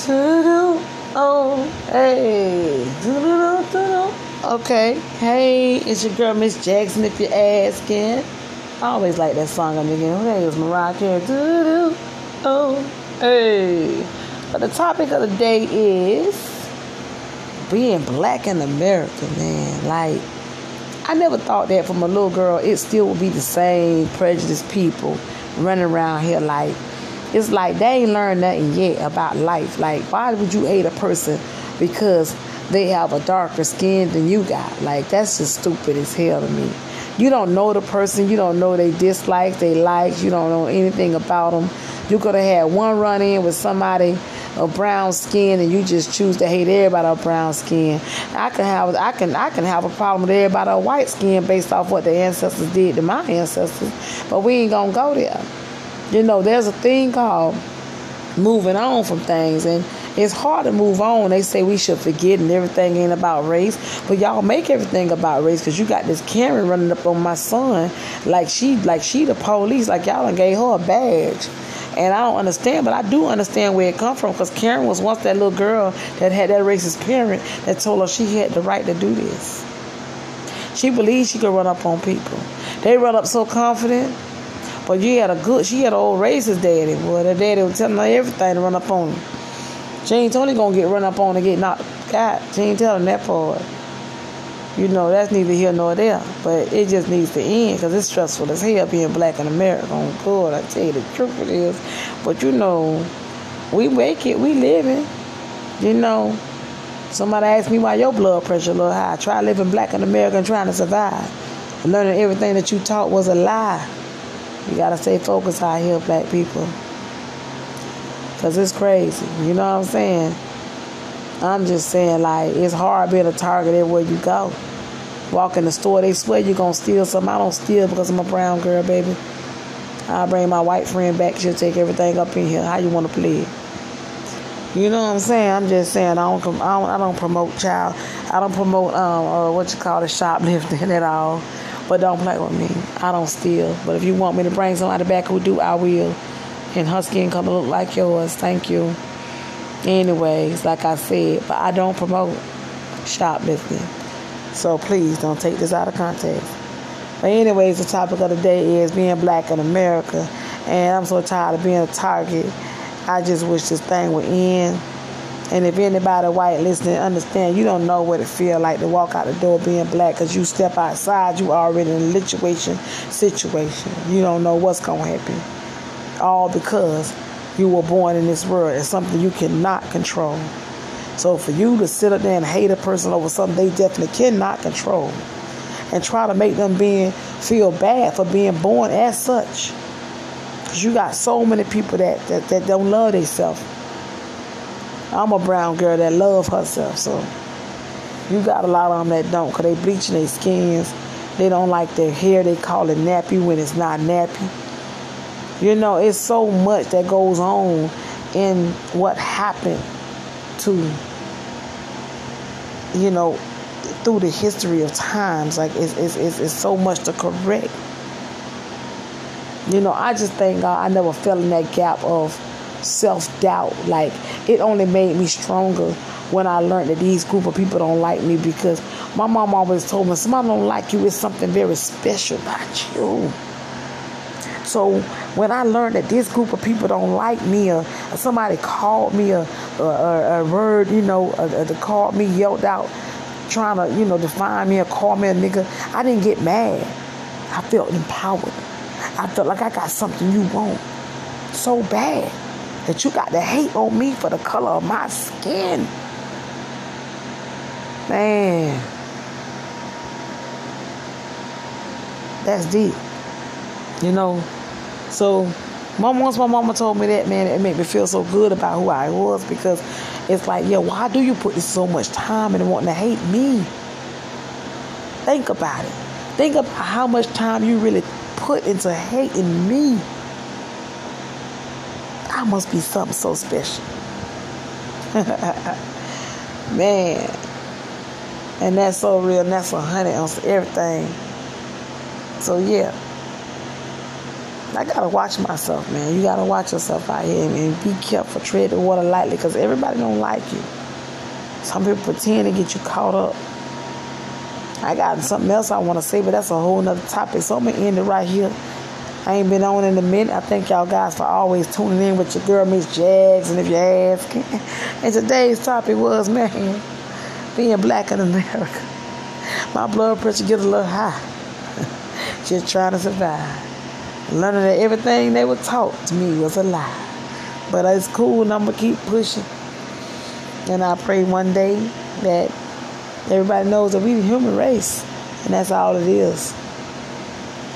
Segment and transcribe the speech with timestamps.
[0.00, 2.84] Oh, hey.
[3.02, 4.48] Doo-doo-doo, doo-doo.
[4.54, 5.00] Okay.
[5.18, 8.24] Hey, it's your girl Miss Jackson if you're asking.
[8.80, 10.26] I always like that song I'm beginning.
[10.26, 11.20] It was Mariah Carey.
[11.26, 11.96] Doo-doo.
[12.44, 12.80] Oh,
[13.20, 14.06] hey.
[14.52, 16.68] But the topic of the day is
[17.70, 19.84] being black in America, man.
[19.86, 20.20] Like,
[21.08, 24.68] I never thought that from a little girl it still would be the same prejudiced
[24.70, 25.18] people
[25.58, 26.74] running around here like
[27.34, 29.78] it's like they ain't learned nothing yet about life.
[29.78, 31.38] Like, why would you hate a person
[31.78, 32.34] because
[32.70, 34.82] they have a darker skin than you got?
[34.82, 36.72] Like, that's just stupid as hell to me.
[37.18, 40.66] You don't know the person, you don't know they dislikes, they likes, you don't know
[40.66, 41.68] anything about them.
[42.08, 44.16] You could have had one run in with somebody
[44.56, 48.00] of brown skin and you just choose to hate everybody of brown skin.
[48.32, 51.44] I can have I can I can have a problem with everybody of white skin
[51.44, 53.92] based off what their ancestors did to my ancestors,
[54.30, 55.44] but we ain't gonna go there.
[56.10, 57.54] You know, there's a thing called
[58.38, 59.84] moving on from things, and
[60.16, 61.28] it's hard to move on.
[61.28, 63.76] They say we should forget, and everything ain't about race,
[64.08, 67.34] but y'all make everything about race because you got this Karen running up on my
[67.34, 67.90] son
[68.24, 71.46] like she like she the police, like y'all done gave her a badge.
[71.98, 75.02] And I don't understand, but I do understand where it come from because Karen was
[75.02, 78.62] once that little girl that had that racist parent that told her she had the
[78.62, 79.64] right to do this.
[80.74, 82.38] She believed she could run up on people.
[82.82, 84.14] They run up so confident
[84.88, 86.94] but you had a good, she had an old racist daddy.
[86.94, 90.06] Boy, the daddy was telling her everything to run up on her.
[90.06, 92.40] She ain't only gonna get run up on and get knocked out.
[92.54, 93.60] She ain't telling that part.
[94.78, 96.22] You know, that's neither here nor there.
[96.42, 99.88] But it just needs to end because it's stressful as hell being black in America.
[99.90, 101.78] Oh, God, I tell you the truth it is.
[102.24, 103.04] But you know,
[103.74, 105.06] we make it, we living.
[105.80, 106.34] You know,
[107.10, 109.16] somebody asked me why your blood pressure a little high.
[109.16, 111.84] Try living black in America and trying to survive.
[111.84, 113.86] learning everything that you taught was a lie.
[114.70, 116.68] You gotta stay focused out here, black people.
[118.38, 119.26] Cause it's crazy.
[119.46, 120.34] You know what I'm saying?
[121.42, 124.52] I'm just saying like it's hard being a target everywhere you go.
[125.32, 127.28] Walk in the store, they swear you're gonna steal something.
[127.28, 129.16] I don't steal because I'm a brown girl, baby.
[130.08, 132.62] I'll bring my white friend back, she'll take everything up in here.
[132.62, 133.46] How you wanna play?
[134.74, 135.50] You know what I'm saying?
[135.50, 137.96] I'm just saying I don't I don't, I don't promote child
[138.30, 141.42] I don't promote um uh, what you call it shoplifting at all.
[141.88, 142.68] But don't play with me.
[143.02, 143.74] I don't steal.
[143.86, 146.14] But if you want me to bring somebody back who do, I will.
[146.74, 148.34] And her skin color look like yours.
[148.34, 148.94] Thank you.
[149.84, 152.36] Anyways, like I said, but I don't promote
[153.06, 153.78] shoplifting.
[154.54, 156.46] So please don't take this out of context.
[157.20, 160.28] But anyways, the topic of the day is being black in America.
[160.66, 162.46] And I'm so tired of being a target.
[163.06, 164.78] I just wish this thing would end.
[165.50, 169.14] And if anybody white listening, understand you don't know what it feel like to walk
[169.14, 172.76] out the door being black because you step outside, you already in a situation.
[173.10, 173.92] Situation.
[174.08, 176.20] You don't know what's gonna happen.
[176.20, 177.14] All because
[177.58, 178.76] you were born in this world.
[178.76, 180.38] It's something you cannot control.
[181.16, 184.14] So for you to sit up there and hate a person over something they definitely
[184.14, 185.10] cannot control,
[185.92, 189.72] and try to make them being feel bad for being born as such,
[190.62, 193.60] because you got so many people that that, that don't love themselves
[195.12, 197.18] I'm a brown girl that love herself, so
[198.30, 200.92] you got a lot of them that don't, cause they bleaching their skins.
[201.38, 202.42] They don't like their hair.
[202.42, 204.48] They call it nappy when it's not nappy.
[205.62, 207.90] You know, it's so much that goes on
[208.34, 209.82] in what happened
[210.58, 210.72] to,
[212.98, 213.36] you know,
[214.04, 215.56] through the history of times.
[215.56, 217.72] Like it's it's it's, it's so much to correct.
[219.68, 222.32] You know, I just thank God I never fell in that gap of
[222.82, 223.74] self doubt.
[223.86, 224.12] Like
[224.48, 225.92] it only made me stronger
[226.32, 228.80] when I learned that these group of people don't like me because
[229.14, 233.30] my mom always told me somebody don't like you is something very special about you.
[234.64, 235.00] So
[235.34, 237.84] when I learned that this group of people don't like me, or,
[238.16, 239.40] somebody called me a,
[239.78, 242.90] a, a, a word, you know, uh, uh, a, called me, yelled out,
[243.48, 245.64] trying to, you know, define me or call me a nigga,
[245.94, 246.82] I didn't get mad.
[247.50, 248.52] I felt empowered.
[249.18, 250.78] I felt like I got something you want
[251.52, 252.47] so bad
[252.88, 255.86] that you got to hate on me for the color of my skin.
[258.08, 258.82] Man.
[262.46, 262.94] That's deep.
[264.02, 264.42] You know?
[265.10, 265.44] So
[265.98, 268.80] mom once my mama told me that, man, it made me feel so good about
[268.80, 269.82] who I was because
[270.30, 273.64] it's like, yeah, why do you put so much time in wanting to hate me?
[275.26, 275.92] Think about it.
[276.38, 278.02] Think about how much time you really
[278.36, 280.00] put into hating me.
[282.38, 283.82] I must be something so special.
[286.76, 287.28] Man.
[288.60, 291.08] And that's so real, and that's a hundred on everything.
[292.40, 292.94] So yeah.
[294.76, 296.14] I gotta watch myself, man.
[296.14, 299.98] You gotta watch yourself out here and be careful, tread the water lightly, because everybody
[299.98, 300.62] don't like you.
[301.64, 303.34] Some people pretend to get you caught up.
[304.84, 307.42] I got something else I want to say, but that's a whole nother topic.
[307.42, 308.52] So I'm gonna end it right here.
[309.26, 310.34] I ain't been on in a minute.
[310.34, 313.58] I thank y'all guys for always tuning in with your girl Miss Jackson.
[313.58, 314.44] And if you're asking,
[315.02, 316.80] and today's topic was man,
[317.56, 318.82] being black in America.
[319.74, 321.20] My blood pressure get a little high.
[322.46, 323.68] Just trying to survive
[324.32, 327.04] learning that everything they were taught to me was a lie.
[327.70, 329.44] But it's cool and I'm going to keep pushing.
[330.68, 331.76] And I pray one day
[332.22, 332.50] that
[333.30, 335.04] everybody knows that we the human race.
[335.44, 336.52] And that's all it is.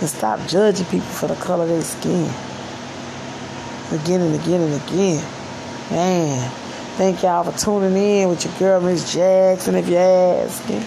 [0.03, 2.29] And stop judging people for the color of their skin.
[3.93, 5.25] Again and again and again.
[5.93, 6.51] Man,
[6.97, 10.85] thank y'all for tuning in with your girl, Miss Jackson, if you're asking.